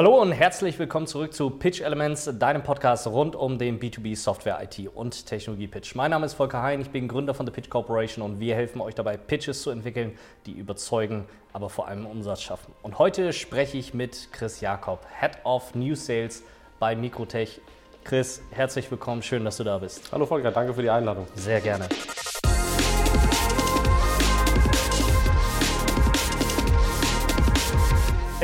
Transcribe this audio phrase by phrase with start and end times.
[0.00, 4.58] Hallo und herzlich willkommen zurück zu Pitch Elements, deinem Podcast rund um den B2B Software,
[4.62, 5.94] IT und Technologie Pitch.
[5.94, 8.80] Mein Name ist Volker Hein, ich bin Gründer von The Pitch Corporation und wir helfen
[8.80, 10.16] euch dabei, Pitches zu entwickeln,
[10.46, 12.72] die überzeugen, aber vor allem Umsatz schaffen.
[12.80, 16.44] Und heute spreche ich mit Chris Jakob, Head of New Sales
[16.78, 17.60] bei Mikrotech.
[18.02, 20.10] Chris, herzlich willkommen, schön, dass du da bist.
[20.12, 21.26] Hallo Volker, danke für die Einladung.
[21.34, 21.86] Sehr gerne.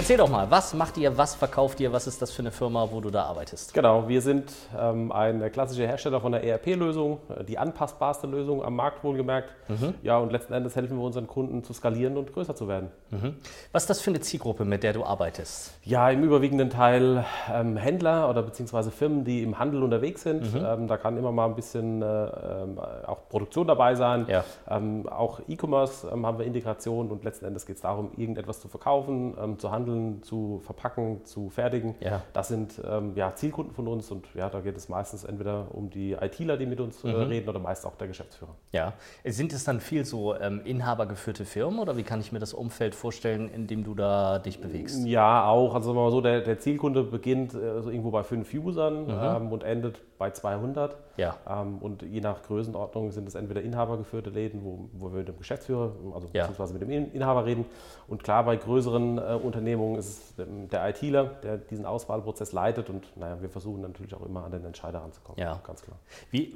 [0.06, 2.88] Erzähl doch mal, was macht ihr, was verkauft ihr, was ist das für eine Firma,
[2.92, 3.74] wo du da arbeitest?
[3.74, 8.76] Genau, wir sind ähm, ein klassischer Hersteller von der ERP-Lösung, äh, die anpassbarste Lösung am
[8.76, 9.52] Markt wohlgemerkt.
[9.66, 9.94] Mhm.
[10.04, 12.92] Ja, und letzten Endes helfen wir unseren Kunden zu skalieren und größer zu werden.
[13.10, 13.34] Mhm.
[13.72, 15.74] Was ist das für eine Zielgruppe, mit der du arbeitest?
[15.82, 20.54] Ja, im überwiegenden Teil ähm, Händler oder beziehungsweise Firmen, die im Handel unterwegs sind.
[20.54, 20.64] Mhm.
[20.64, 24.26] Ähm, da kann immer mal ein bisschen äh, ähm, auch Produktion dabei sein.
[24.28, 24.44] Ja.
[24.70, 28.68] Ähm, auch E-Commerce ähm, haben wir Integration und letzten Endes geht es darum, irgendetwas zu
[28.68, 31.94] verkaufen, zu handeln handeln, zu verpacken, zu fertigen.
[32.00, 32.22] Ja.
[32.32, 35.90] Das sind ähm, ja, Zielkunden von uns und ja, da geht es meistens entweder um
[35.90, 37.14] die ITler, die mit uns äh, mhm.
[37.22, 38.54] reden oder meist auch der Geschäftsführer.
[38.72, 38.94] Ja.
[39.24, 42.94] Sind es dann viel so ähm, inhabergeführte Firmen oder wie kann ich mir das Umfeld
[42.94, 45.04] vorstellen, in dem du da dich bewegst?
[45.06, 45.74] Ja, auch.
[45.74, 49.04] Also sagen wir mal so, der, der Zielkunde beginnt äh, so irgendwo bei fünf Usern
[49.04, 49.10] mhm.
[49.10, 50.96] ähm, und endet bei 200.
[51.16, 51.36] Ja.
[51.48, 55.38] Ähm, und je nach Größenordnung sind es entweder inhabergeführte Läden, wo, wo wir mit dem
[55.38, 56.46] Geschäftsführer, also ja.
[56.46, 57.64] beziehungsweise mit dem Inhaber reden.
[58.08, 60.06] Und klar, bei größeren äh, Unternehmungen ist
[60.38, 62.90] es der ITler, der diesen Auswahlprozess leitet.
[62.90, 65.40] Und naja, wir versuchen natürlich auch immer an den Entscheider ranzukommen.
[65.40, 65.98] Ja, ganz klar.
[66.30, 66.54] Wie,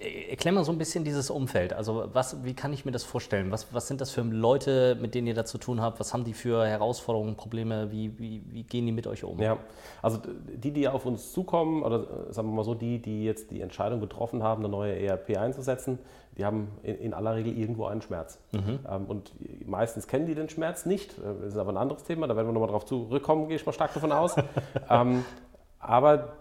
[0.00, 1.72] äh, erklär mal so ein bisschen dieses Umfeld.
[1.72, 3.50] Also was, wie kann ich mir das vorstellen?
[3.50, 6.00] Was, was sind das für Leute, mit denen ihr da zu tun habt?
[6.00, 7.90] Was haben die für Herausforderungen, Probleme?
[7.90, 9.40] Wie, wie, wie gehen die mit euch um?
[9.40, 9.58] Ja,
[10.02, 13.50] also die, die auf uns zukommen, oder äh, sagen wir mal so, die, die jetzt
[13.50, 15.98] die Entscheidung getroffen haben, eine neue ERP einzusetzen,
[16.36, 18.38] die haben in, in aller Regel irgendwo einen Schmerz.
[18.52, 18.80] Mhm.
[18.88, 19.32] Ähm, und
[19.66, 21.18] meistens kennen die den Schmerz nicht.
[21.18, 23.66] Äh, das ist aber ein anderes Thema, da werden wir nochmal drauf zurückkommen, gehe ich
[23.66, 24.36] mal stark davon aus.
[24.90, 25.24] ähm,
[25.80, 26.32] aber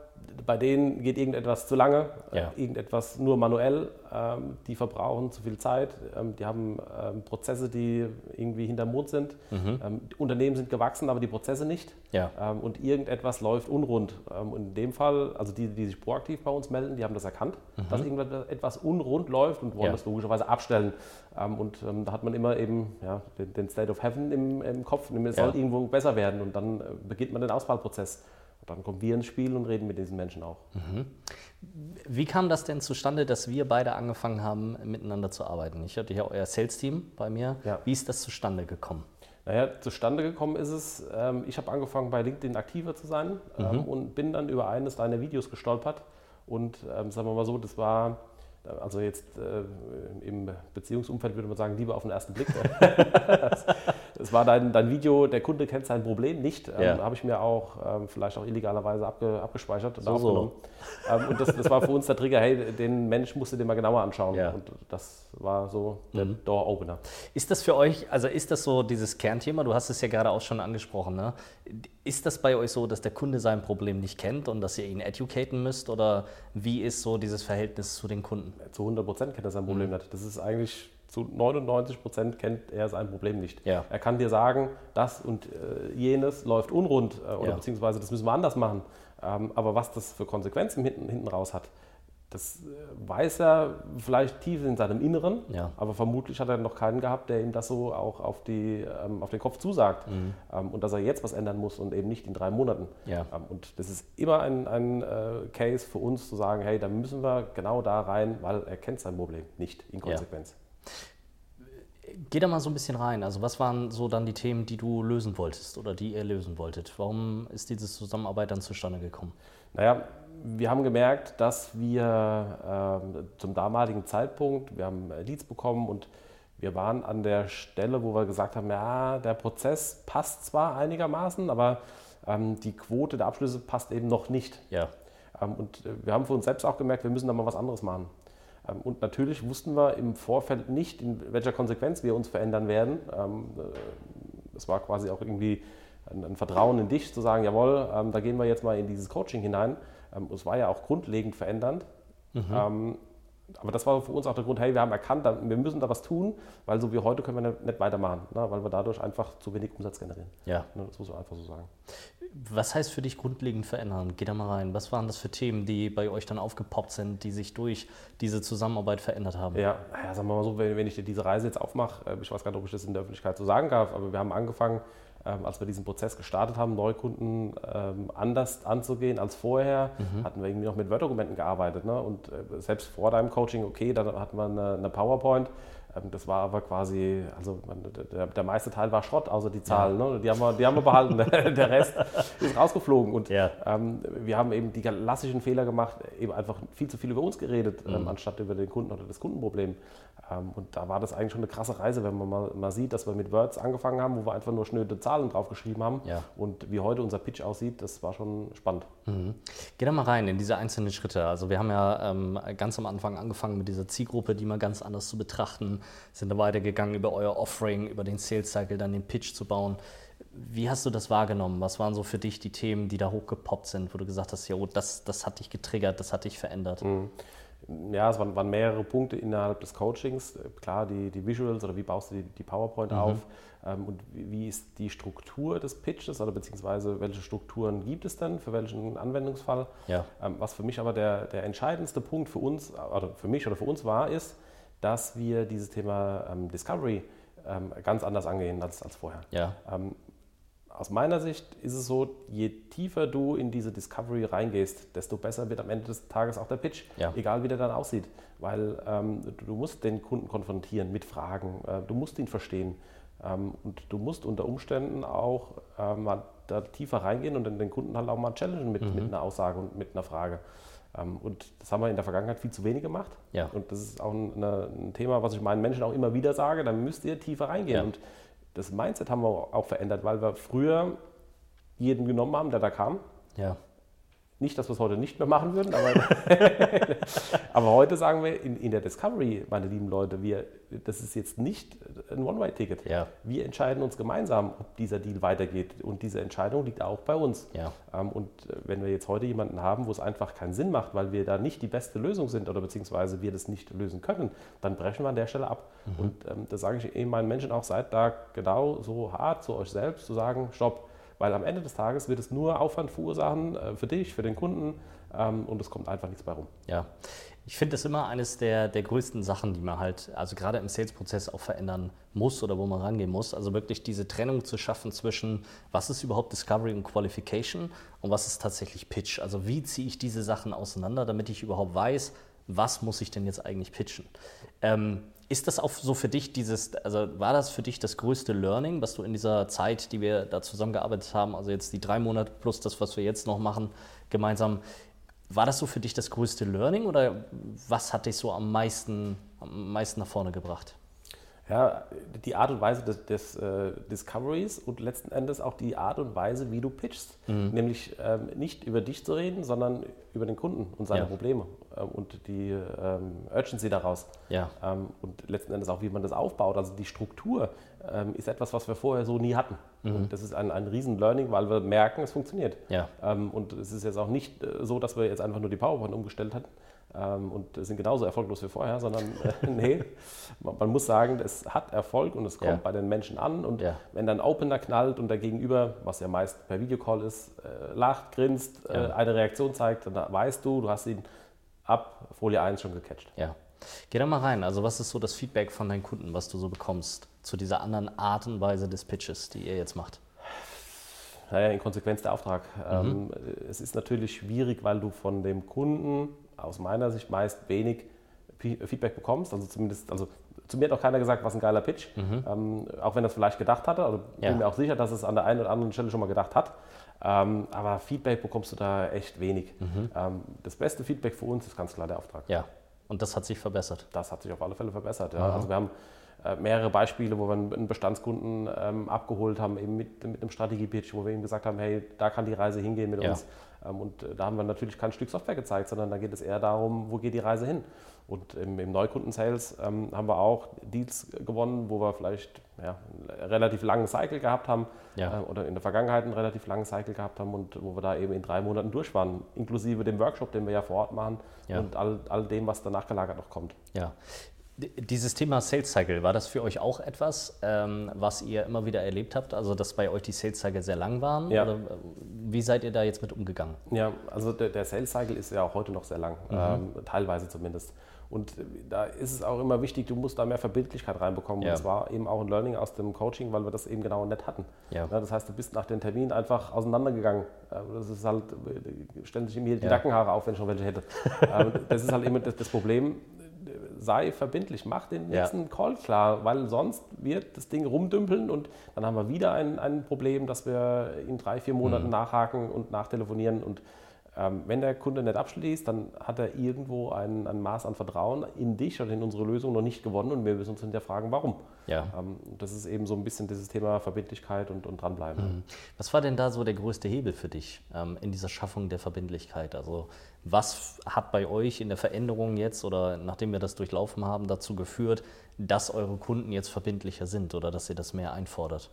[0.46, 2.52] bei denen geht irgendetwas zu lange, ja.
[2.56, 8.06] irgendetwas nur manuell, ähm, die verbrauchen zu viel Zeit, ähm, die haben ähm, Prozesse, die
[8.38, 9.36] irgendwie hinterm Mond sind.
[9.52, 10.02] Mhm.
[10.18, 11.94] Unternehmen sind gewachsen, aber die Prozesse nicht.
[12.14, 12.32] Ja.
[12.62, 14.16] Und irgendetwas läuft unrund.
[14.30, 17.26] Und in dem Fall, also die, die sich proaktiv bei uns melden, die haben das
[17.26, 17.84] erkannt, mhm.
[17.90, 19.92] dass irgendetwas unrund läuft und wollen ja.
[19.92, 20.94] das logischerweise abstellen.
[21.36, 22.96] und da hat man immer eben
[23.38, 26.80] den, den, State of Heaven im, im Kopf, es soll irgendwo besser werden und dann
[26.80, 28.24] äh, beginnt man den Auswahlprozess.
[28.68, 30.58] Dann kommen wir ins Spiel und reden mit diesen Menschen auch.
[30.74, 31.06] Mhm.
[32.08, 35.84] Wie kam das denn zustande, dass wir beide angefangen haben, miteinander zu arbeiten?
[35.86, 37.56] Ich hatte ja euer Sales-Team bei mir.
[37.64, 37.80] Ja.
[37.86, 39.04] Wie ist das zustande gekommen?
[39.46, 43.72] Naja, zustande gekommen ist es, ähm, ich habe angefangen bei LinkedIn aktiver zu sein ähm,
[43.72, 43.80] mhm.
[43.86, 46.02] und bin dann über eines deiner Videos gestolpert.
[46.46, 48.18] Und ähm, sagen wir mal so, das war
[48.82, 52.48] also jetzt äh, im Beziehungsumfeld würde man sagen, lieber auf den ersten Blick.
[54.20, 56.70] Es war dein, dein Video, der Kunde kennt sein Problem nicht.
[56.70, 56.98] Ähm, ja.
[56.98, 60.52] Habe ich mir auch ähm, vielleicht auch illegalerweise abge, abgespeichert und so, aufgenommen.
[61.08, 61.14] So.
[61.14, 63.66] Ähm, und das, das, war für uns der Trigger, hey, den Mensch musst du dir
[63.66, 64.36] mal genauer anschauen.
[64.36, 64.52] Ja.
[64.52, 66.40] Und das war so der mhm.
[66.46, 66.98] Door-Opener.
[67.34, 70.30] Ist das für euch, also ist das so dieses Kernthema, du hast es ja gerade
[70.30, 71.34] auch schon angesprochen, ne?
[72.04, 74.86] Ist das bei euch so, dass der Kunde sein Problem nicht kennt und dass ihr
[74.86, 78.54] ihn educaten müsst oder wie ist so dieses Verhältnis zu den Kunden?
[78.72, 79.96] Zu 100 Prozent kennt er sein Problem mhm.
[79.96, 80.14] nicht.
[80.14, 83.66] Das ist eigentlich zu 99 Prozent kennt er sein Problem nicht.
[83.66, 83.86] Ja.
[83.90, 87.56] Er kann dir sagen, das und äh, jenes läuft unrund äh, oder ja.
[87.56, 88.82] beziehungsweise das müssen wir anders machen.
[89.22, 91.70] Ähm, aber was das für Konsequenzen hinten, hinten raus hat,
[92.30, 95.72] das äh, weiß er vielleicht tief in seinem Inneren, ja.
[95.78, 99.24] aber vermutlich hat er noch keinen gehabt, der ihm das so auch auf, die, ähm,
[99.24, 100.10] auf den Kopf zusagt.
[100.10, 100.34] Mhm.
[100.52, 102.88] Ähm, und dass er jetzt was ändern muss und eben nicht in drei Monaten.
[103.06, 103.26] Ja.
[103.34, 106.90] Ähm, und das ist immer ein, ein äh, Case für uns zu sagen, hey, da
[106.90, 110.56] müssen wir genau da rein, weil er kennt sein Problem nicht in Konsequenz.
[110.84, 110.98] Ja.
[112.30, 113.24] Geh da mal so ein bisschen rein.
[113.24, 116.58] Also was waren so dann die Themen, die du lösen wolltest oder die ihr lösen
[116.58, 116.92] wolltet?
[116.98, 119.34] Warum ist diese Zusammenarbeit dann zustande gekommen?
[119.78, 120.02] Naja,
[120.44, 126.10] wir haben gemerkt, dass wir äh, zum damaligen Zeitpunkt, wir haben Leads bekommen und
[126.58, 131.52] wir waren an der Stelle, wo wir gesagt haben, ja, der Prozess passt zwar einigermaßen,
[131.52, 131.82] aber
[132.26, 134.60] ähm, die Quote der Abschlüsse passt eben noch nicht.
[134.72, 134.90] Ja.
[135.40, 137.56] Ähm, und äh, wir haben für uns selbst auch gemerkt, wir müssen da mal was
[137.56, 138.10] anderes machen.
[138.68, 142.98] Ähm, und natürlich wussten wir im Vorfeld nicht, in welcher Konsequenz wir uns verändern werden.
[143.16, 145.62] Ähm, äh, es war quasi auch irgendwie
[146.12, 149.10] ein Vertrauen in dich, zu sagen, jawohl, ähm, da gehen wir jetzt mal in dieses
[149.10, 149.78] Coaching hinein.
[150.34, 151.86] Es war ja auch grundlegend verändernd.
[152.34, 152.98] Mhm
[153.58, 155.88] aber das war für uns auch der Grund, hey, wir haben erkannt, wir müssen da
[155.88, 159.40] was tun, weil so wie heute können wir nicht weitermachen, ne, weil wir dadurch einfach
[159.40, 160.30] zu wenig Umsatz generieren.
[160.46, 160.66] Ja.
[160.76, 161.64] Ne, das muss man einfach so sagen.
[162.52, 164.14] Was heißt für dich grundlegend verändern?
[164.18, 164.74] Geh da mal rein.
[164.74, 167.88] Was waren das für Themen, die bei euch dann aufgepoppt sind, die sich durch
[168.20, 169.56] diese Zusammenarbeit verändert haben?
[169.56, 172.18] Ja, ja sagen wir mal so, wenn, wenn ich dir diese Reise jetzt aufmache, äh,
[172.22, 174.20] ich weiß gar nicht, ob ich das in der Öffentlichkeit so sagen darf, aber wir
[174.20, 174.82] haben angefangen,
[175.28, 180.24] ähm, als wir diesen Prozess gestartet haben, Neukunden ähm, anders anzugehen als vorher, mhm.
[180.24, 181.86] hatten wir irgendwie noch mit Word-Dokumenten gearbeitet.
[181.86, 182.02] Ne?
[182.02, 185.50] Und äh, selbst vor deinem Coaching, okay, dann hatten wir eine, eine PowerPoint.
[185.98, 187.60] Ähm, das war aber quasi, also
[188.12, 190.00] der, der, meiste Teil war Schrott, außer die Zahlen.
[190.00, 190.10] Ja.
[190.10, 190.20] Ne?
[190.20, 191.18] Die, haben wir, die haben wir behalten.
[191.56, 191.94] der Rest
[192.40, 193.14] ist rausgeflogen.
[193.14, 193.52] Und ja.
[193.66, 197.38] ähm, wir haben eben die klassischen Fehler gemacht, eben einfach viel zu viel über uns
[197.38, 197.98] geredet, ähm, mhm.
[198.02, 199.76] ähm, anstatt über den Kunden oder das Kundenproblem.
[200.32, 202.94] Ähm, und da war das eigentlich schon eine krasse Reise, wenn man mal, mal, sieht,
[202.94, 206.02] dass wir mit Words angefangen haben, wo wir einfach nur schnöde Zahlen draufgeschrieben haben.
[206.06, 206.24] Ja.
[206.36, 208.86] Und wie heute unser Pitch aussieht, das war schon spannend.
[209.06, 209.36] Mhm.
[209.78, 211.26] Geh da mal rein in diese einzelnen Schritte.
[211.26, 214.82] Also wir haben ja ähm, ganz am Anfang angefangen mit dieser Zielgruppe, die mal ganz
[214.82, 215.82] anders zu betrachten,
[216.14, 219.78] sind da weitergegangen über euer Offering, über den Sales Cycle, dann den Pitch zu bauen.
[220.32, 221.60] Wie hast du das wahrgenommen?
[221.62, 224.48] Was waren so für dich die Themen, die da hochgepoppt sind, wo du gesagt hast,
[224.48, 226.84] jo, das, das hat dich getriggert, das hat dich verändert?
[226.84, 227.10] Mhm
[227.92, 230.38] ja, es waren, waren, mehrere Punkte innerhalb des Coachings.
[230.62, 232.98] Klar, die, die Visuals oder wie baust du die, die PowerPoint mhm.
[232.98, 233.26] auf
[233.66, 238.16] ähm, und wie, wie, ist die Struktur des Pitches oder beziehungsweise welche Strukturen gibt es
[238.16, 239.68] denn für welchen Anwendungsfall.
[239.88, 240.06] Ja.
[240.22, 243.56] Ähm, was für mich aber der, der entscheidendste Punkt für uns, oder für mich oder
[243.56, 244.38] für uns war, ist,
[244.82, 247.04] dass wir dieses Thema ähm, Discovery
[247.48, 249.22] ähm, ganz anders angehen als, als vorher.
[249.32, 249.56] Ja.
[249.72, 249.96] Ähm,
[250.70, 255.50] aus meiner Sicht ist es so, je tiefer du in diese Discovery reingehst, desto besser
[255.50, 257.12] wird am Ende des Tages auch der Pitch, ja.
[257.16, 258.08] egal wie der dann aussieht.
[258.40, 262.76] Weil ähm, du musst den Kunden konfrontieren mit Fragen, äh, du musst ihn verstehen
[263.24, 267.98] ähm, und du musst unter Umständen auch äh, mal da tiefer reingehen und den Kunden
[267.98, 268.96] halt auch mal challengen mit, mhm.
[268.96, 270.40] mit einer Aussage und mit einer Frage.
[270.96, 273.12] Ähm, und das haben wir in der Vergangenheit viel zu wenig gemacht.
[273.32, 273.50] Ja.
[273.52, 276.34] Und das ist auch ein, eine, ein, Thema, was ich meinen Menschen auch immer wieder
[276.34, 277.78] sage, da müsst ihr tiefer reingehen.
[277.78, 277.84] Ja.
[277.84, 278.00] Und
[278.54, 280.98] das Mindset haben wir auch verändert, weil wir früher
[281.78, 283.00] jeden genommen haben, der da kam.
[283.36, 283.58] Ja.
[284.40, 285.94] Nicht, dass wir es heute nicht mehr machen würden, aber,
[287.54, 290.46] aber heute sagen wir in, in, der Discovery, meine lieben Leute, wir,
[290.84, 291.76] das ist jetzt nicht
[292.12, 292.88] ein One-Way-Ticket.
[292.88, 293.08] Ja.
[293.24, 295.82] Wir entscheiden uns gemeinsam, ob dieser Deal weitergeht.
[295.82, 297.50] Und diese Entscheidung liegt auch bei uns.
[297.54, 297.72] Ja.
[297.92, 300.94] Ähm, und äh, wenn wir jetzt heute jemanden haben, wo es einfach keinen Sinn macht,
[300.94, 304.30] weil wir da nicht die beste Lösung sind oder beziehungsweise wir das nicht lösen können,
[304.62, 305.72] dann brechen wir an der Stelle ab.
[305.86, 306.04] Mhm.
[306.04, 309.56] Und ähm, das sage ich eben meinen Menschen auch, seid da genau so hart zu
[309.56, 310.87] euch selbst, zu sagen, stopp
[311.18, 314.36] weil am Ende des Tages wird es nur Aufwand verursachen äh, für dich, für den
[314.36, 314.80] Kunden
[315.14, 316.48] ähm, und es kommt einfach nichts bei rum.
[316.68, 316.86] Ja,
[317.46, 320.68] ich finde das immer eines der, der größten Sachen, die man halt, also gerade im
[320.68, 323.34] Sales-Prozess auch verändern muss oder wo man rangehen muss.
[323.34, 327.72] Also wirklich diese Trennung zu schaffen zwischen, was ist überhaupt Discovery und Qualification
[328.02, 329.20] und was ist tatsächlich Pitch.
[329.20, 332.12] Also wie ziehe ich diese Sachen auseinander, damit ich überhaupt weiß,
[332.48, 334.06] was muss ich denn jetzt eigentlich pitchen.
[334.62, 338.32] Ähm, ist das auch so für dich dieses, also war das für dich das größte
[338.34, 342.00] Learning, was du in dieser Zeit, die wir da zusammengearbeitet haben, also jetzt die drei
[342.00, 343.70] Monate plus das, was wir jetzt noch machen,
[344.10, 344.62] gemeinsam,
[345.30, 347.26] war das so für dich das größte Learning oder
[347.68, 350.77] was hat dich so am meisten, am meisten nach vorne gebracht?
[351.50, 351.84] Ja,
[352.26, 356.14] die Art und Weise des, des äh, Discoveries und letzten Endes auch die Art und
[356.14, 357.18] Weise, wie du pitchst.
[357.28, 357.52] Mhm.
[357.52, 361.06] Nämlich ähm, nicht über dich zu reden, sondern über den Kunden und seine ja.
[361.06, 361.46] Probleme
[361.78, 364.08] ähm, und die ähm, Urgency daraus.
[364.28, 364.50] Ja.
[364.62, 366.58] Ähm, und letzten Endes auch, wie man das aufbaut.
[366.58, 367.50] Also die Struktur
[367.90, 369.58] ähm, ist etwas, was wir vorher so nie hatten.
[369.84, 369.96] Mhm.
[369.96, 372.58] Und das ist ein, ein Riesen-Learning, weil wir merken, es funktioniert.
[372.70, 372.90] Ja.
[373.02, 375.58] Ähm, und es ist jetzt auch nicht äh, so, dass wir jetzt einfach nur die
[375.58, 376.50] PowerPoint umgestellt hatten,
[376.98, 379.84] ähm, und sind genauso erfolglos wie vorher, sondern äh, nee,
[380.40, 382.60] man, muss sagen, es hat Erfolg und es kommt ja.
[382.62, 383.78] bei den Menschen an und ja.
[383.94, 388.14] wenn dann Opener knallt und der Gegenüber, was ja meist per Videocall ist, äh, lacht,
[388.14, 388.90] grinst, äh, ja.
[388.90, 391.04] äh, eine Reaktion zeigt, dann weißt du, du hast ihn
[391.66, 393.12] ab Folie 1 schon gecatcht.
[393.16, 393.36] Ja.
[393.90, 394.44] Geh da mal rein.
[394.44, 397.62] Also was ist so das Feedback von deinen Kunden, was du so bekommst zu dieser
[397.62, 400.00] anderen Art und Weise des Pitches, die ihr jetzt macht?
[401.32, 402.44] Naja, in Konsequenz der Auftrag.
[402.58, 402.88] Mhm.
[402.88, 403.10] Ähm,
[403.50, 407.84] es ist natürlich schwierig, weil du von dem Kunden aus meiner Sicht meist wenig
[408.40, 409.34] Feedback bekommst.
[409.34, 410.08] Also zumindest, also
[410.48, 411.88] zu mir hat auch keiner gesagt, was ein geiler Pitch.
[411.96, 412.24] Mhm.
[412.28, 413.84] Ähm, auch wenn er es vielleicht gedacht hatte.
[413.84, 414.30] Also ja.
[414.30, 416.36] bin mir auch sicher, dass es an der einen oder anderen Stelle schon mal gedacht
[416.36, 416.54] hat.
[417.04, 419.54] Ähm, aber Feedback bekommst du da echt wenig.
[419.60, 419.92] Mhm.
[419.96, 422.24] Ähm, das beste Feedback für uns ist ganz klar der Auftrag.
[422.28, 422.46] Ja.
[422.88, 423.88] Und das hat sich verbessert.
[423.92, 425.14] Das hat sich auf alle Fälle verbessert.
[425.14, 425.28] Ja.
[425.28, 425.34] Mhm.
[425.34, 425.70] Also wir haben
[426.40, 431.06] mehrere Beispiele, wo wir einen Bestandskunden ähm, abgeholt haben, eben mit, mit einem Strategie-Pitch, wo
[431.06, 433.12] wir ihm gesagt haben, hey, da kann die Reise hingehen mit ja.
[433.12, 433.26] uns.
[433.66, 436.22] Ähm, und äh, da haben wir natürlich kein Stück Software gezeigt, sondern da geht es
[436.22, 437.64] eher darum, wo geht die Reise hin.
[438.08, 442.78] Und im, im Neukunden-Sales ähm, haben wir auch Deals gewonnen, wo wir vielleicht ja,
[443.10, 445.20] einen relativ langen Cycle gehabt haben ja.
[445.20, 447.98] äh, oder in der Vergangenheit einen relativ langen Cycle gehabt haben und wo wir da
[447.98, 451.20] eben in drei Monaten durch waren, inklusive dem Workshop, den wir ja vor Ort machen
[451.50, 453.56] und all, all dem, was danach gelagert noch kommt.
[453.74, 453.94] Ja.
[454.58, 458.82] Dieses Thema Sales Cycle, war das für euch auch etwas, ähm, was ihr immer wieder
[458.82, 459.36] erlebt habt?
[459.36, 461.30] Also, dass bei euch die Sales Cycle sehr lang waren?
[461.30, 461.44] Ja.
[461.44, 461.58] Oder äh,
[462.30, 463.54] wie seid ihr da jetzt mit umgegangen?
[463.70, 466.38] Ja, also der, der Sales Cycle ist ja auch heute noch sehr lang, mhm.
[466.76, 467.72] ähm, teilweise zumindest.
[468.10, 468.34] Und
[468.70, 471.44] da ist es auch immer wichtig, du musst da mehr Verbindlichkeit reinbekommen.
[471.44, 471.52] Ja.
[471.52, 474.26] Und zwar eben auch ein Learning aus dem Coaching, weil wir das eben genau nicht
[474.26, 474.46] hatten.
[474.70, 474.88] Ja.
[474.88, 477.26] das heißt, du bist nach dem Termin einfach auseinandergegangen.
[477.50, 478.24] Das ist halt,
[479.04, 479.72] stellen sich mir die ja.
[479.72, 480.84] Nackenhaare auf, wenn ich schon welche hätte.
[481.70, 482.96] das ist halt immer das Problem
[483.80, 485.48] sei verbindlich, mach den nächsten ja.
[485.48, 489.84] Call klar, weil sonst wird das Ding rumdümpeln und dann haben wir wieder ein, ein
[489.84, 491.92] Problem, dass wir in drei, vier Monaten mhm.
[491.92, 493.62] nachhaken und nachtelefonieren und
[494.48, 498.58] wenn der Kunde nicht abschließt, dann hat er irgendwo ein, ein, Maß an Vertrauen in
[498.58, 501.36] dich oder in unsere Lösung noch nicht gewonnen und wir müssen uns hinterfragen, warum.
[501.68, 501.94] Ja.
[501.96, 505.24] Ähm, das ist eben so ein bisschen dieses Thema Verbindlichkeit und, und dranbleiben.
[505.24, 505.44] Mhm.
[505.78, 508.80] Was war denn da so der größte Hebel für dich ähm, in dieser Schaffung der
[508.80, 509.54] Verbindlichkeit?
[509.54, 509.88] Also
[510.24, 514.56] was hat bei euch in der Veränderung jetzt oder nachdem wir das durchlaufen haben dazu
[514.56, 515.04] geführt,
[515.38, 518.72] dass eure Kunden jetzt verbindlicher sind oder dass ihr das mehr einfordert?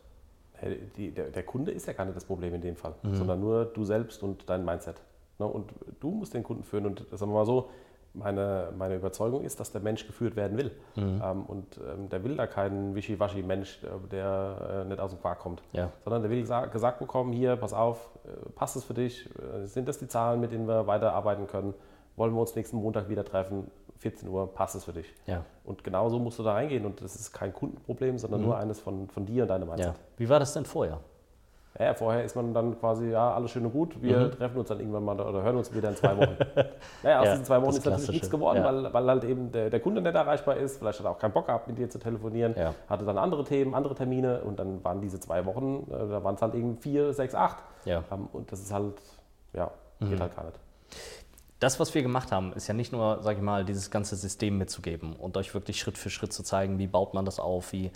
[0.97, 3.17] Die, der, der, Kunde ist ja gar nicht das Problem in dem Fall, mhm.
[3.17, 4.97] sondern nur du selbst und dein Mindset.
[5.39, 5.47] Ne?
[5.47, 6.87] Und du musst den Kunden führen.
[6.87, 7.71] Und sagen wir mal so,
[8.15, 10.71] meine, meine Überzeugung ist, dass der Mensch geführt werden will.
[10.95, 11.21] Mhm.
[11.23, 15.41] Ähm, und ähm, der will da keinen Wischiwaschi-Mensch, äh, der äh, nicht aus dem Quark
[15.41, 15.63] kommt.
[15.73, 15.91] Ja.
[16.05, 19.29] Sondern der will gesagt bekommen, hier, pass auf, äh, passt es für dich?
[19.39, 21.75] Äh, sind das die Zahlen, mit denen wir weiterarbeiten können?
[22.17, 23.71] Wollen wir uns nächsten Montag wieder treffen?
[23.99, 25.13] 14 Uhr, passt es für dich?
[25.27, 25.45] Ja.
[25.65, 26.85] Und genau so musst du da reingehen.
[26.87, 28.47] Und das ist kein Kundenproblem, sondern mhm.
[28.47, 29.95] nur eines von, von dir und deinem Mindset.
[29.95, 30.01] Ja.
[30.19, 31.01] Wie war das denn vorher?
[31.79, 34.31] Ja, vorher ist man dann quasi, ja, alles schön und gut, wir mhm.
[34.31, 36.37] treffen uns dann irgendwann mal oder hören uns wieder in zwei Wochen.
[37.03, 38.65] naja, aus ja, diesen zwei Wochen ist natürlich nichts geworden, ja.
[38.65, 41.33] weil, weil halt eben der, der, Kunde nicht erreichbar ist, vielleicht hat er auch keinen
[41.33, 42.75] Bock gehabt, mit dir zu telefonieren, ja.
[42.89, 46.37] hatte dann andere Themen, andere Termine und dann waren diese zwei Wochen, äh, da waren
[46.37, 47.65] es halt eben vier, sechs, acht.
[47.85, 48.05] Ja.
[48.13, 48.95] Ähm, und das ist halt,
[49.53, 50.21] ja, geht mhm.
[50.21, 50.64] halt gar nicht
[51.61, 54.59] das, was wir gemacht haben, ist ja nicht nur, sage ich mal, dieses ganze System
[54.59, 57.91] mitzugeben und euch wirklich Schritt für Schritt zu zeigen, wie baut man das auf, wie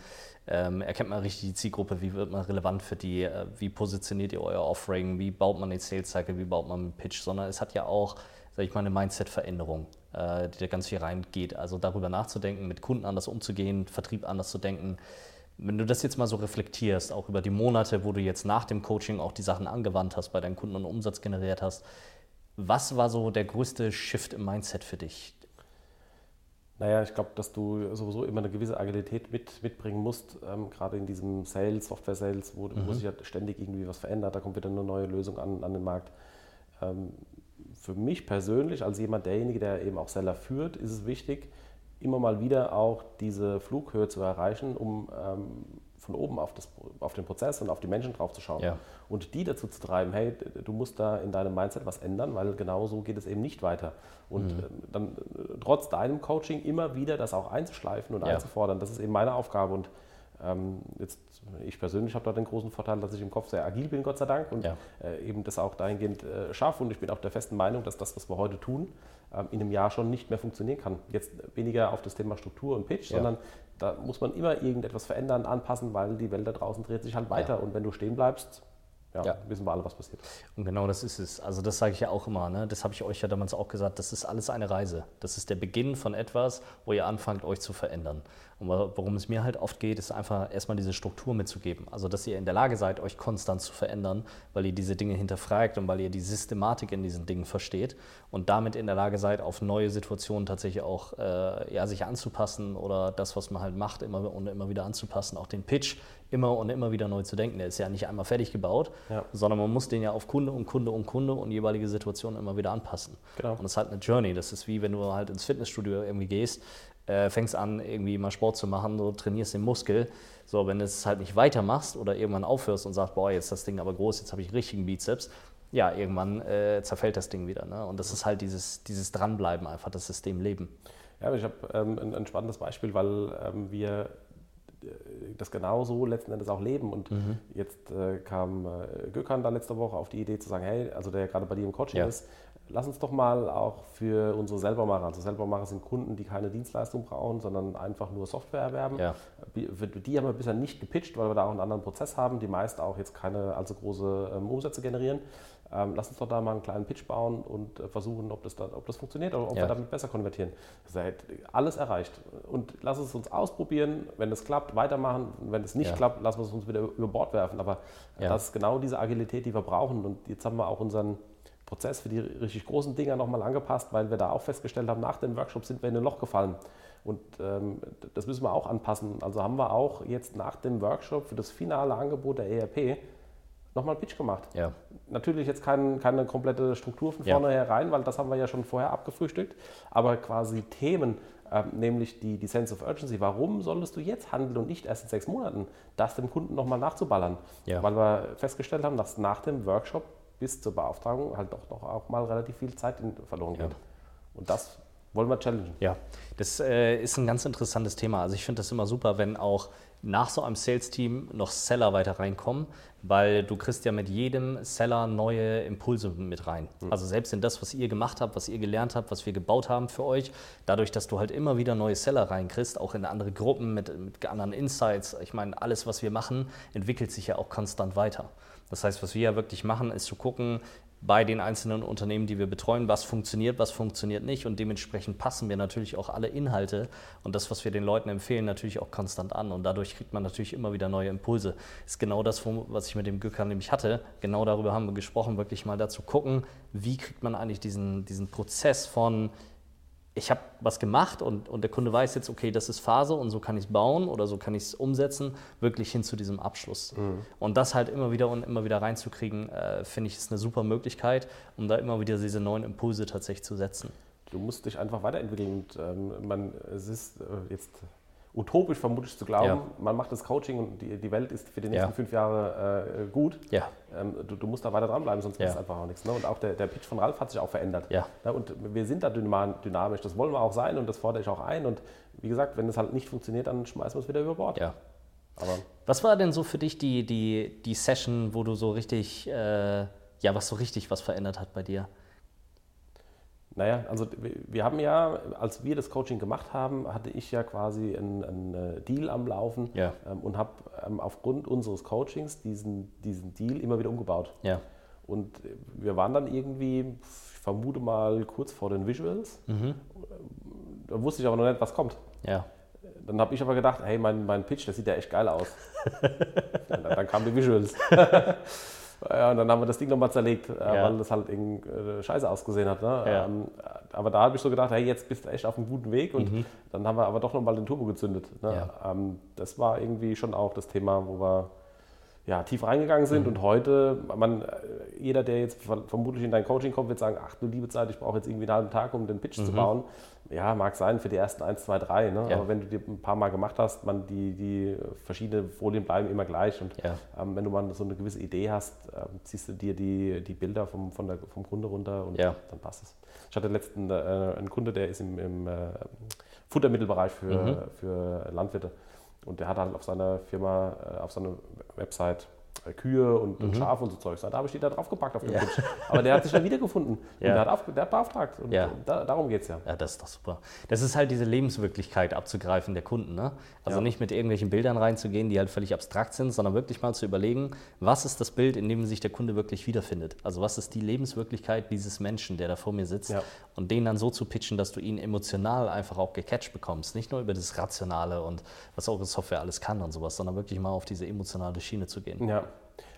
[0.47, 4.33] ähm, erkennt man richtig die Zielgruppe, wie wird man relevant für die, äh, wie positioniert
[4.33, 7.49] ihr euer Offering, wie baut man den Sales Cycle, wie baut man einen Pitch, sondern
[7.49, 8.17] es hat ja auch,
[8.57, 11.55] sage ich mal, eine Mindset-Veränderung, äh, die da ganz viel reingeht.
[11.55, 14.97] Also darüber nachzudenken, mit Kunden anders umzugehen, Vertrieb anders zu denken.
[15.59, 18.65] Wenn du das jetzt mal so reflektierst, auch über die Monate, wo du jetzt nach
[18.65, 21.85] dem Coaching auch die Sachen angewandt hast, bei deinen Kunden und Umsatz generiert hast,
[22.59, 25.35] was war so der größte Shift im Mindset für dich?
[26.81, 30.97] Naja, ich glaube, dass du sowieso immer eine gewisse Agilität mit, mitbringen musst, ähm, gerade
[30.97, 32.87] in diesem Sales, Software-Sales, wo, mhm.
[32.87, 35.73] wo, sich ja ständig irgendwie was verändert, da kommt wieder eine neue Lösung an, an
[35.73, 36.13] den Markt.
[36.83, 37.13] Ähm,
[37.75, 41.49] für mich persönlich, als jemand derjenige, der eben auch Seller führt, ist es wichtig,
[42.01, 45.65] immer mal wieder auch diese Flughöhe zu erreichen, um ähm,
[46.09, 46.69] von oben auf, das,
[47.01, 48.63] auf den Prozess und auf die Menschen drauf zu schauen.
[48.63, 48.79] Ja.
[49.11, 50.35] Und die dazu zu treiben, hey,
[50.65, 53.63] du musst da in deinem Mindset was ändern, weil genau so geht es eben nicht
[53.63, 53.93] weiter.
[54.31, 54.59] Und mhm.
[54.59, 58.35] Ähm, dann äh, trotz deinem Coaching immer wieder das auch einzuschleifen und ja.
[58.35, 59.75] einzufordern, das ist eben meine Aufgabe.
[59.75, 59.91] Und
[60.99, 61.19] jetzt,
[61.65, 64.19] ich persönlich habe da den großen Vorteil, dass ich im Kopf sehr agil bin, Gott
[64.19, 64.77] sei Dank, und ja.
[65.03, 66.85] äh, eben das auch dahingehend äh, schaffe.
[66.85, 68.93] Und ich bin auch der festen Meinung, dass das, was wir heute tun,
[69.35, 70.99] ähm, in einem Jahr schon nicht mehr funktionieren kann.
[71.11, 73.17] Jetzt weniger auf das Thema Struktur und Pitch, ja.
[73.17, 73.39] sondern
[73.79, 77.31] da muss man immer irgendetwas verändern, anpassen, weil die Welt da draußen dreht sich halt
[77.31, 77.57] weiter.
[77.57, 77.61] Ja.
[77.61, 78.63] Und wenn du stehen bleibst,
[79.15, 80.21] ja, ja, wissen wir alle, was passiert.
[80.57, 81.41] Und genau das ist es.
[81.41, 82.51] Also das sage ich ja auch immer.
[82.51, 82.67] Ne?
[82.67, 83.99] Das habe ich euch ja damals auch gesagt.
[83.99, 85.05] Das ist alles eine Reise.
[85.21, 88.23] Das ist der Beginn von etwas, wo ihr anfangt, euch zu verändern.
[88.61, 91.87] Und worum es mir halt oft geht, ist einfach erstmal diese Struktur mitzugeben.
[91.93, 95.15] Also, dass ihr in der Lage seid, euch konstant zu verändern, weil ihr diese Dinge
[95.15, 97.97] hinterfragt und weil ihr die Systematik in diesen Dingen versteht
[98.33, 102.75] und damit in der Lage seid, auf neue Situationen tatsächlich auch äh, ja, sich anzupassen
[102.75, 105.39] oder das, was man halt macht, immer und immer wieder anzupassen.
[105.39, 105.97] Auch den Pitch
[106.31, 107.59] immer und immer wieder neu zu denken.
[107.59, 109.25] Der ist ja nicht einmal fertig gebaut, ja.
[109.33, 112.57] sondern man muss den ja auf Kunde und Kunde und Kunde und jeweilige Situationen immer
[112.57, 113.17] wieder anpassen.
[113.37, 113.53] Genau.
[113.53, 114.35] Und das ist halt eine Journey.
[114.35, 116.63] Das ist wie wenn du halt ins Fitnessstudio irgendwie gehst
[117.09, 120.09] äh, fängst an, irgendwie mal Sport zu machen, so trainierst den Muskel.
[120.45, 123.53] So, wenn du es halt nicht weitermachst oder irgendwann aufhörst und sagst, boah, jetzt ist
[123.53, 125.31] das Ding aber groß, jetzt habe ich einen richtigen Bizeps,
[125.73, 127.67] ja, irgendwann äh, zerfällt das Ding wieder.
[127.67, 127.85] Ne?
[127.85, 130.69] Und das ist halt dieses, dieses Dranbleiben, einfach das System leben.
[131.21, 134.09] Ja, ich habe ähm, ein, ein, spannendes Beispiel, weil ähm, wir
[135.37, 136.93] das genau so letzten Endes auch leben.
[136.93, 137.39] Und mhm.
[137.55, 141.11] jetzt äh, kam äh, Gökhan da letzte Woche auf die Idee zu sagen, hey, also
[141.11, 142.07] der gerade bei dir im Coaching ja.
[142.07, 142.29] ist,
[142.69, 147.05] lass uns doch mal auch für unsere Selbermacher, also Selbermacher sind Kunden, die keine Dienstleistung
[147.05, 148.99] brauchen, sondern einfach nur Software erwerben.
[148.99, 149.15] Ja.
[149.55, 152.47] Die haben wir bisher nicht gepitcht, weil wir da auch einen anderen Prozess haben, die
[152.47, 155.21] meist auch jetzt keine allzu große ähm, Umsätze generieren.
[155.71, 158.57] Ähm, lass uns doch da mal einen kleinen Pitch bauen und äh, versuchen, ob das,
[158.57, 159.65] da, ob das funktioniert oder ob ja.
[159.65, 160.53] wir damit besser konvertieren.
[160.87, 162.13] Seid alles erreicht.
[162.51, 164.09] Und lass es uns ausprobieren.
[164.17, 165.33] Wenn es klappt, weitermachen.
[165.41, 165.97] Wenn es nicht ja.
[165.97, 167.61] klappt, lassen wir es uns wieder über Bord werfen.
[167.61, 167.79] Aber
[168.19, 168.31] ja.
[168.31, 170.05] das ist genau diese Agilität, die wir brauchen.
[170.05, 171.19] Und jetzt haben wir auch unseren
[171.67, 175.19] Prozess für die richtig großen Dinger nochmal angepasst, weil wir da auch festgestellt haben, nach
[175.19, 176.55] dem Workshop sind wir in ein Loch gefallen.
[177.05, 177.81] Und ähm,
[178.15, 179.23] das müssen wir auch anpassen.
[179.23, 182.99] Also haben wir auch jetzt nach dem Workshop für das finale Angebot der ERP
[183.79, 184.43] nochmal einen Pitch gemacht.
[184.55, 184.73] Ja.
[185.09, 187.39] Natürlich jetzt kein, keine komplette Struktur von Ja.
[187.39, 189.55] vorne herein, weil das haben wir ja schon vorher abgefrühstückt,
[189.91, 191.17] aber quasi Themen,
[191.51, 193.21] ähm, nämlich die, die Sense of Urgency.
[193.21, 195.67] Warum solltest du jetzt handeln und nicht erst in sechs Monaten,
[195.97, 197.39] das dem Kunden nochmal nachzuballern?
[197.65, 197.83] Ja.
[197.83, 200.05] Weil wir festgestellt haben, dass nach dem Workshop
[200.41, 202.97] bis zur Beauftragung halt doch noch auch mal relativ viel Zeit
[203.29, 203.75] verloren geht.
[204.35, 204.79] Und das
[205.15, 205.75] wollen wir challengen.
[205.81, 205.97] Ja,
[206.37, 208.23] das äh, ist ein ganz interessantes Thema.
[208.23, 209.69] Also ich finde das immer super, wenn auch
[210.03, 212.67] nach so einem Sales-Team noch Seller weiter reinkommen,
[213.03, 216.69] weil du kriegst ja mit jedem Seller neue Impulse mit rein.
[216.91, 219.69] Also selbst in das, was ihr gemacht habt, was ihr gelernt habt, was wir gebaut
[219.69, 220.33] haben für euch,
[220.67, 224.25] dadurch, dass du halt immer wieder neue Seller reinkriegst, auch in andere Gruppen mit, mit
[224.27, 225.17] anderen Insights.
[225.21, 228.31] Ich meine, alles, was wir machen, entwickelt sich ja auch konstant weiter.
[228.71, 230.61] Das heißt, was wir ja wirklich machen, ist zu gucken,
[231.01, 234.47] bei den einzelnen Unternehmen, die wir betreuen, was funktioniert, was funktioniert nicht.
[234.47, 236.89] Und dementsprechend passen wir natürlich auch alle Inhalte
[237.23, 239.53] und das, was wir den Leuten empfehlen, natürlich auch konstant an.
[239.53, 241.55] Und dadurch kriegt man natürlich immer wieder neue Impulse.
[241.87, 244.03] Ist genau das, was ich mit dem Gökhan nämlich hatte.
[244.21, 248.31] Genau darüber haben wir gesprochen, wirklich mal dazu gucken, wie kriegt man eigentlich diesen, diesen
[248.31, 249.31] Prozess von
[250.19, 253.31] ich habe was gemacht und, und der Kunde weiß jetzt, okay, das ist Phase und
[253.31, 256.41] so kann ich es bauen oder so kann ich es umsetzen, wirklich hin zu diesem
[256.41, 256.93] Abschluss.
[257.39, 260.63] Und das halt immer wieder und immer wieder reinzukriegen, äh, finde ich, ist eine super
[260.65, 263.91] Möglichkeit, um da immer wieder diese neuen Impulse tatsächlich zu setzen.
[264.31, 265.65] Du musst dich einfach weiterentwickeln.
[265.65, 267.71] Und, ähm, man, es ist äh, jetzt
[268.39, 269.63] utopisch vermutlich zu glauben, Ja.
[269.79, 271.93] man macht das Coaching und die, die Welt ist für die nächsten Ja.
[271.95, 273.39] fünf Jahre äh, gut.
[273.51, 273.69] Ja,
[273.99, 276.05] Ähm, du, du musst da weiter dranbleiben, sonst ist es einfach auch nichts.
[276.05, 276.13] Ne?
[276.13, 277.87] Und auch der, der Pitch von Ralf hat sich auch verändert.
[277.91, 278.07] Ja.
[278.31, 281.29] und wir sind da dyna- dynamisch, das wollen wir auch sein und das fordere ich
[281.29, 281.67] auch ein.
[281.67, 281.83] Und
[282.21, 284.59] wie gesagt, wenn es halt nicht funktioniert, dann schmeißen wir es wieder über Bord.
[284.59, 284.75] ja.
[285.41, 285.53] Aber
[285.87, 289.81] Was war denn so für dich die, die, die Session, wo du so richtig, äh,
[289.81, 291.89] ja, was so richtig was verändert hat bei dir?
[293.55, 294.07] Naja, also
[294.47, 298.55] wir- haben ja, als wir das Coaching gemacht haben, hatte ich ja quasi einen, einen
[298.55, 299.95] äh, Deal am Laufen Ja.
[300.09, 300.51] ähm, und habe
[300.87, 304.33] ähm, aufgrund unseres Coachings diesen, diesen Deal immer wieder umgebaut.
[304.43, 304.61] Ja,
[305.07, 305.41] Und
[305.75, 309.41] wir waren dann irgendwie, ich vermute mal, kurz vor den Visuals.
[310.87, 311.97] Da wusste ich aber noch nicht, was kommt.
[312.23, 312.45] ja,
[313.07, 315.49] Dann habe ich aber gedacht, hey, mein, mein Pitch, der sieht ja echt geil aus.
[316.69, 317.75] dann, dann kamen die Visuals.
[319.11, 320.85] ja, und dann haben wir das Ding nochmal zerlegt, äh, Ja.
[320.85, 322.83] weil das halt irgendwie äh, scheiße ausgesehen hat.
[322.83, 323.03] Ne?
[323.07, 323.25] Ja.
[323.27, 323.45] Ähm,
[323.93, 326.15] aber da habe ich so gedacht, hey, jetzt bist du echt auf einem guten Weg.
[326.15, 328.27] Und dann haben wir aber doch nochmal den Turbo gezündet.
[328.43, 328.51] Ne?
[328.51, 328.57] Mhm.
[328.57, 328.91] Ja.
[328.91, 331.51] Ähm, das war irgendwie schon auch das Thema, wo wir
[332.29, 333.29] ja, tief reingegangen sind Mhm.
[333.29, 334.47] und heute, man, äh,
[335.01, 337.89] jeder, der jetzt ver- vermutlich in dein Coaching kommt, wird sagen, ach du liebe Zeit,
[337.89, 339.85] ich brauche jetzt irgendwie einen halben Tag, um den Pitch zu bauen.
[340.29, 342.21] Ja, mag sein für die ersten 1, 2, 3, ne?
[342.25, 342.29] Mhm.
[342.29, 342.37] Ja.
[342.37, 346.11] aber wenn du dir ein paar Mal gemacht hast, man, die, die verschiedenen Folien bleiben
[346.11, 346.97] immer gleich und Ja.
[347.19, 350.35] ähm, wenn du mal so eine gewisse Idee hast, ähm, ziehst du dir die, die
[350.35, 352.35] Bilder vom, von der, vom Kunde runter und Ja.
[352.51, 352.95] dann passt es.
[353.31, 355.53] Ich hatte letzten äh, einen Kunde, der ist im, im äh,
[356.51, 357.57] Futtermittelbereich für, Mhm.
[357.81, 358.71] für Landwirte
[359.25, 361.35] und der hat halt auf seiner Firma, äh, auf seiner
[361.77, 362.29] Website
[362.73, 364.21] Kühe und, und Schafe und so Zeugs.
[364.23, 365.37] Da habe ich die da draufgepackt auf den Mhm.
[365.37, 365.41] Ja.
[365.41, 365.63] Pitch.
[365.89, 367.29] Aber der hat sich dann wiedergefunden Ja.
[367.29, 368.41] und der hat, auf, der hat beauftragt.
[368.41, 368.71] Und Ja.
[368.87, 369.61] da, darum geht es ja.
[369.67, 370.39] Ja, das ist doch super.
[370.69, 373.15] Das ist halt diese Lebenswirklichkeit abzugreifen der Kunden.
[373.15, 373.33] Ne?
[373.65, 373.83] Also Ja.
[373.83, 377.51] nicht mit irgendwelchen Bildern reinzugehen, die halt völlig abstrakt sind, sondern wirklich mal zu überlegen,
[377.81, 380.17] was ist das Bild, in dem sich der Kunde wirklich wiederfindet.
[380.23, 383.15] Also was ist die Lebenswirklichkeit dieses Menschen, der da vor mir sitzt
[383.57, 386.95] und den dann so zu pitchen, dass du ihn emotional einfach auch gecatcht bekommst.
[386.95, 388.43] Nicht nur über das Rationale und
[388.75, 392.01] was eure Software alles kann und sowas, sondern wirklich mal auf diese emotionale Schiene zu
[392.01, 392.27] gehen.
[392.29, 392.45] Ja,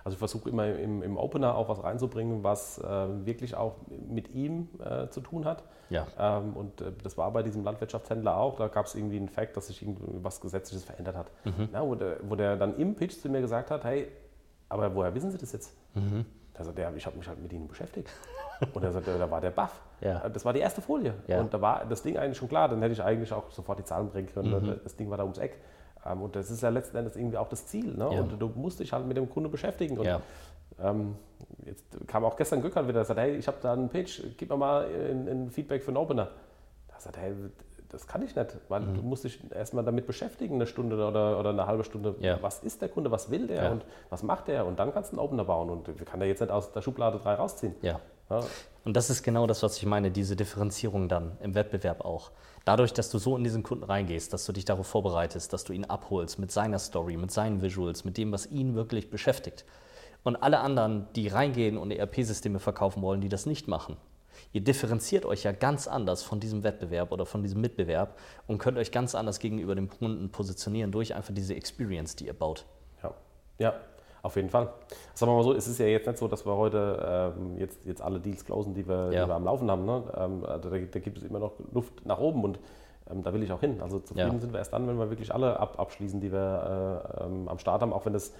[0.04, 4.34] also ich versuche immer im, im Opener auch was reinzubringen, was äh, wirklich auch mit
[4.34, 5.64] ihm äh, zu tun hat.
[5.90, 6.06] Ja.
[6.18, 8.56] Ähm, und äh, das war bei diesem Landwirtschaftshändler auch.
[8.56, 11.30] Da gab es irgendwie einen Fact, dass sich irgendwie was Gesetzliches verändert hat.
[11.72, 14.08] Ja, wo, der, wo der dann im Pitch zu mir gesagt hat, hey,
[14.68, 15.76] aber woher wissen Sie das jetzt?
[16.54, 18.10] Da sagt er, ich habe mich halt mit Ihnen beschäftigt.
[18.74, 19.80] Und er sagt, da war der Buff.
[20.00, 20.28] Ja.
[20.28, 21.14] Das war die erste Folie.
[21.26, 21.40] Ja.
[21.40, 22.68] Und da war das Ding eigentlich schon klar.
[22.68, 24.80] Dann hätte ich eigentlich auch sofort die Zahlen bringen können.
[24.84, 25.58] Das Ding war da ums Eck.
[26.06, 27.94] Ähm, Und das ist ja letzten Endes irgendwie auch das Ziel.
[27.94, 28.04] Ne?
[28.12, 28.20] Ja.
[28.20, 29.98] Und du musst dich halt mit dem Kunde beschäftigen.
[29.98, 30.20] Und Ja.
[30.82, 31.16] ähm,
[31.64, 34.48] jetzt kam auch gestern Gökhan wieder, der sagt, hey, ich habe da einen Pitch, gib
[34.50, 36.28] mir mal ein, Feedback für einen Opener.
[36.88, 37.34] Da sagt er, hey,
[37.90, 38.94] das kann ich nicht, weil Mhm.
[38.94, 42.14] du musst dich erstmal damit beschäftigen, eine Stunde oder, oder eine halbe Stunde.
[42.20, 42.38] Ja.
[42.40, 44.64] Was ist der Kunde, was will der und was macht der?
[44.64, 46.82] Und dann kannst du einen Opener bauen und wir kann der jetzt nicht aus der
[46.82, 47.74] Schublade 3 rausziehen.
[48.30, 48.44] Ja.
[48.84, 52.30] Und das ist genau das, was ich meine, diese Differenzierung dann im Wettbewerb auch.
[52.64, 55.72] Dadurch, dass du so in diesen Kunden reingehst, dass du dich darauf vorbereitest, dass du
[55.72, 59.64] ihn abholst mit seiner Story, mit seinen Visuals, mit dem, was ihn wirklich beschäftigt.
[60.22, 63.96] Und alle anderen, die reingehen und ERP-Systeme verkaufen wollen, die das nicht machen.
[64.52, 68.78] Ihr differenziert euch ja ganz anders von diesem Wettbewerb oder von diesem Mitbewerb und könnt
[68.78, 72.66] euch ganz anders gegenüber dem Kunden positionieren durch einfach diese Experience, die ihr baut.
[73.02, 73.14] Ja.
[73.58, 73.74] ja,
[74.22, 74.68] auf jeden Fall.
[75.14, 77.85] Sagen wir mal so, es ist ja jetzt nicht so, dass wir heute ähm, jetzt,
[77.87, 79.22] jetzt alle Deals closen, die wir, Ja.
[79.24, 79.85] die wir am Laufen haben.
[79.87, 80.02] Ne?
[80.16, 82.59] Ähm, also da, da gibt es immer noch Luft nach oben und
[83.11, 83.80] ähm, da will ich auch hin.
[83.83, 84.38] Also zufrieden Ja.
[84.40, 87.59] sind wir erst dann, wenn wir wirklich alle ab, abschließen, die wir äh, ähm, am
[87.59, 88.33] Start haben, auch wenn das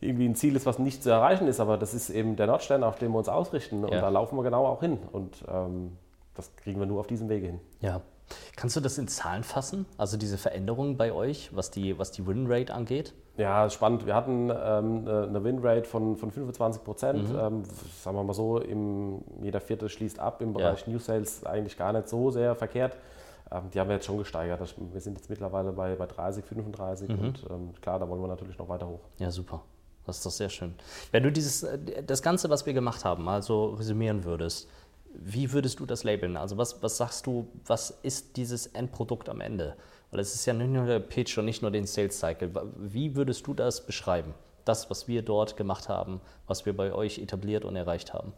[0.00, 2.82] irgendwie ein Ziel ist, was nicht zu erreichen ist, aber das ist eben der Nordstern,
[2.84, 4.00] auf dem wir uns ausrichten und Ja.
[4.00, 5.96] da laufen wir genau auch hin und ähm,
[6.34, 7.60] das kriegen wir nur auf diesem Wege hin.
[7.80, 8.00] Ja.
[8.56, 9.86] Kannst du das in Zahlen fassen?
[9.98, 13.14] Also diese Veränderungen bei euch, was die, was die Winrate angeht?
[13.36, 14.06] Ja, spannend.
[14.06, 17.28] Wir hatten ähm, eine Winrate von, von 25 Prozent.
[17.30, 17.64] Ähm,
[18.02, 20.40] sagen wir mal so, im, jeder Vierte schließt ab.
[20.40, 22.96] Im Bereich New Sales eigentlich gar nicht so sehr verkehrt.
[23.50, 24.60] Ähm, die haben wir jetzt schon gesteigert.
[24.92, 28.58] Wir sind jetzt mittlerweile bei, bei 30, 35 und ähm, klar, da wollen wir natürlich
[28.58, 29.00] noch weiter hoch.
[29.18, 29.62] Ja, super.
[30.06, 30.74] Das ist doch sehr schön.
[31.12, 34.68] Wenn du dieses, äh, das Ganze, was wir gemacht haben, mal so resümieren würdest,
[35.14, 36.36] wie würdest du das labeln?
[36.36, 39.76] Also was, was sagst du, was ist dieses Endprodukt am Ende?
[40.10, 42.50] Weil es ist ja nicht nur der Pitch und nicht nur den Sales Cycle.
[42.76, 44.34] Wie würdest du das beschreiben?
[44.64, 48.32] Das, was wir dort gemacht haben, was wir bei euch etabliert und erreicht haben.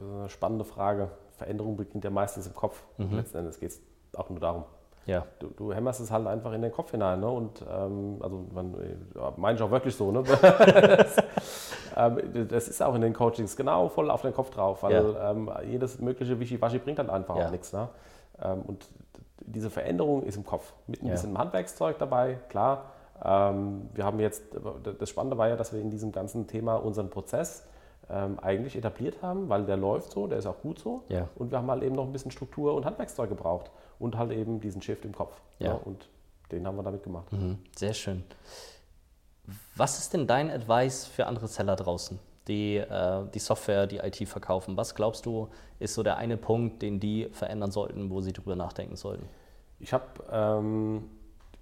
[0.00, 1.10] Eine spannende Frage.
[1.36, 2.82] Veränderung beginnt ja meistens im Kopf.
[2.98, 3.80] Und letzten Endes geht es
[4.14, 4.64] auch nur darum.
[5.06, 7.20] Ja, Du, du hämmerst es halt einfach in den Kopf hinein.
[7.20, 7.30] Ne?
[7.30, 8.74] Und ähm, also man,
[9.36, 10.12] meine ich auch wirklich so.
[10.12, 10.22] Ne?
[11.98, 15.50] ähm, das ist auch in den Coachings genau voll auf den Kopf drauf, weil ähm,
[15.68, 17.46] jedes mögliche Wischiwaschi bringt dann einfach Ja.
[17.46, 17.72] auch nichts.
[17.72, 17.88] Ne?
[18.42, 18.88] Ähm, und
[19.40, 20.72] diese Veränderung ist im Kopf.
[20.86, 21.12] Mit ein Ja.
[21.12, 22.84] bisschen Handwerkszeug dabei, klar.
[23.24, 24.44] Ähm, wir haben jetzt,
[24.98, 27.66] das Spannende war ja, dass wir in diesem ganzen Thema unseren Prozess
[28.10, 31.02] ähm, eigentlich etabliert haben, weil der läuft so, der ist auch gut so.
[31.08, 31.28] Ja.
[31.34, 34.60] Und wir haben halt eben noch ein bisschen Struktur und Handwerkszeug gebraucht und halt eben
[34.60, 35.32] diesen Shift im Kopf.
[35.58, 35.74] Ja.
[35.74, 36.08] und
[36.52, 37.30] den haben wir damit gemacht.
[37.32, 38.24] Mhm, sehr schön.
[39.76, 44.28] Was ist denn dein Advice für andere Seller draußen, die äh, die Software, die IT
[44.28, 44.76] verkaufen?
[44.76, 48.56] Was glaubst du, ist so der eine Punkt, den die verändern sollten, wo sie drüber
[48.56, 49.24] nachdenken sollten?
[49.80, 51.04] Ich habe, ähm,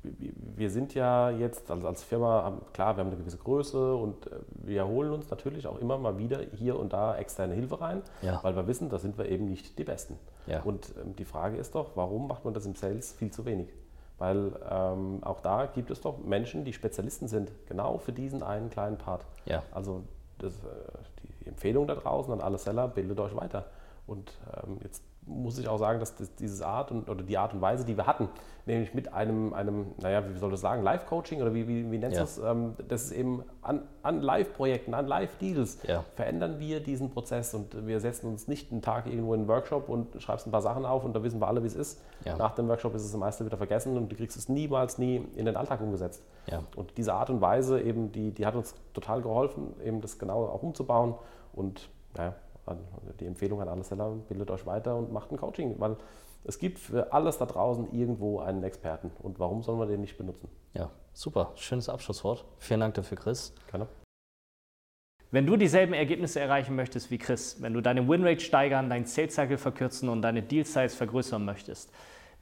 [0.03, 4.27] wir- sind ja jetzt als, als Firma, haben, klar, wir haben eine gewisse Größe und
[4.29, 8.03] äh, wir holen uns natürlich auch immer mal wieder hier und da externe Hilfe rein,
[8.23, 8.39] Ja.
[8.43, 10.19] weil wir wissen, da sind wir eben nicht die Besten.
[10.47, 10.63] Ja.
[10.63, 13.69] Und ähm, die Frage ist doch, warum macht man das im Sales viel zu wenig?
[14.19, 18.71] Weil ähm, auch da gibt es doch Menschen, die Spezialisten sind, genau für diesen einen
[18.71, 19.27] kleinen Part.
[19.45, 19.63] Ja.
[19.73, 20.05] Also
[20.39, 20.59] das, äh,
[21.43, 23.67] die Empfehlung da draußen an alle Seller, bildet euch weiter.
[24.07, 27.53] Und ähm, jetzt muss ich auch sagen, dass das, dieses Art und, oder die Art
[27.53, 28.29] und Weise, die wir hatten,
[28.65, 32.17] nämlich mit einem, einem naja, wie soll das sagen, Live-Coaching oder wie, wie, wie nennst
[32.19, 32.23] Ja.
[32.25, 32.39] es?
[32.39, 36.05] Ähm, das ist eben an, an Live-Projekten, an Live-Deals Ja.
[36.15, 39.89] verändern wir diesen Prozess und wir setzen uns nicht einen Tag irgendwo in einen Workshop
[39.89, 42.01] und schreibst ein paar Sachen auf und da wissen wir alle, wie es ist.
[42.25, 42.37] Ja.
[42.37, 45.45] Nach dem Workshop ist es meiste wieder vergessen und du kriegst es niemals nie in
[45.47, 46.23] den Alltag umgesetzt.
[46.77, 50.45] Und diese Art und Weise eben, die, die hat uns total geholfen, eben das genau
[50.45, 51.15] auch umzubauen.
[51.53, 52.35] Und naja,
[52.67, 52.79] an-
[53.21, 55.97] die Empfehlung an alle Seller, bildet euch weiter und macht ein Coaching, weil
[56.45, 59.11] es gibt für alles da draußen irgendwo einen Experten.
[59.23, 60.49] Und warum sollen wir den nicht benutzen?
[60.75, 61.53] Ja, super.
[61.57, 62.45] Schönes Abschlusswort.
[62.59, 63.53] Vielen Dank dafür, Chris.
[63.71, 63.89] Gerne.
[65.33, 69.35] Wenn du dieselben Ergebnisse erreichen möchtest wie Chris, wenn du deine Winrate steigern, deinen Sales
[69.35, 71.93] Cycle verkürzen und deine Deal Size vergrößern möchtest,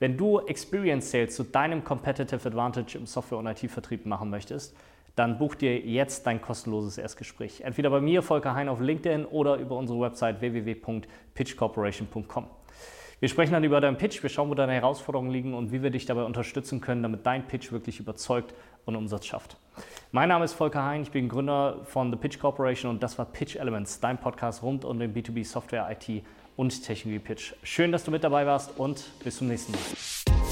[0.01, 4.77] wenn du Experience Sales zu deinem Competitive Advantage im Software- und IT-Vertrieb machen möchtest,
[5.17, 7.61] dann buch dir jetzt dein kostenloses Erstgespräch.
[7.61, 12.47] Entweder bei mir, Volker Hein, auf LinkedIn oder über unsere Website www.pitchcorporation.com.
[13.21, 15.91] Wir sprechen dann über deinen Pitch, wir schauen, wo deine Herausforderungen liegen und wie wir
[15.91, 19.57] dich dabei unterstützen können, damit dein Pitch wirklich überzeugt und Umsatz schafft.
[20.13, 23.25] Mein Name ist Volker Hein, ich bin Gründer von The Pitch Corporation und das war
[23.25, 26.25] Pitch Elements, dein Podcast rund um den B2B Software, IT
[26.57, 27.55] und Technologie Pitch.
[27.63, 30.44] Schön, dass du mit dabei warst und bis zum nächsten Mal.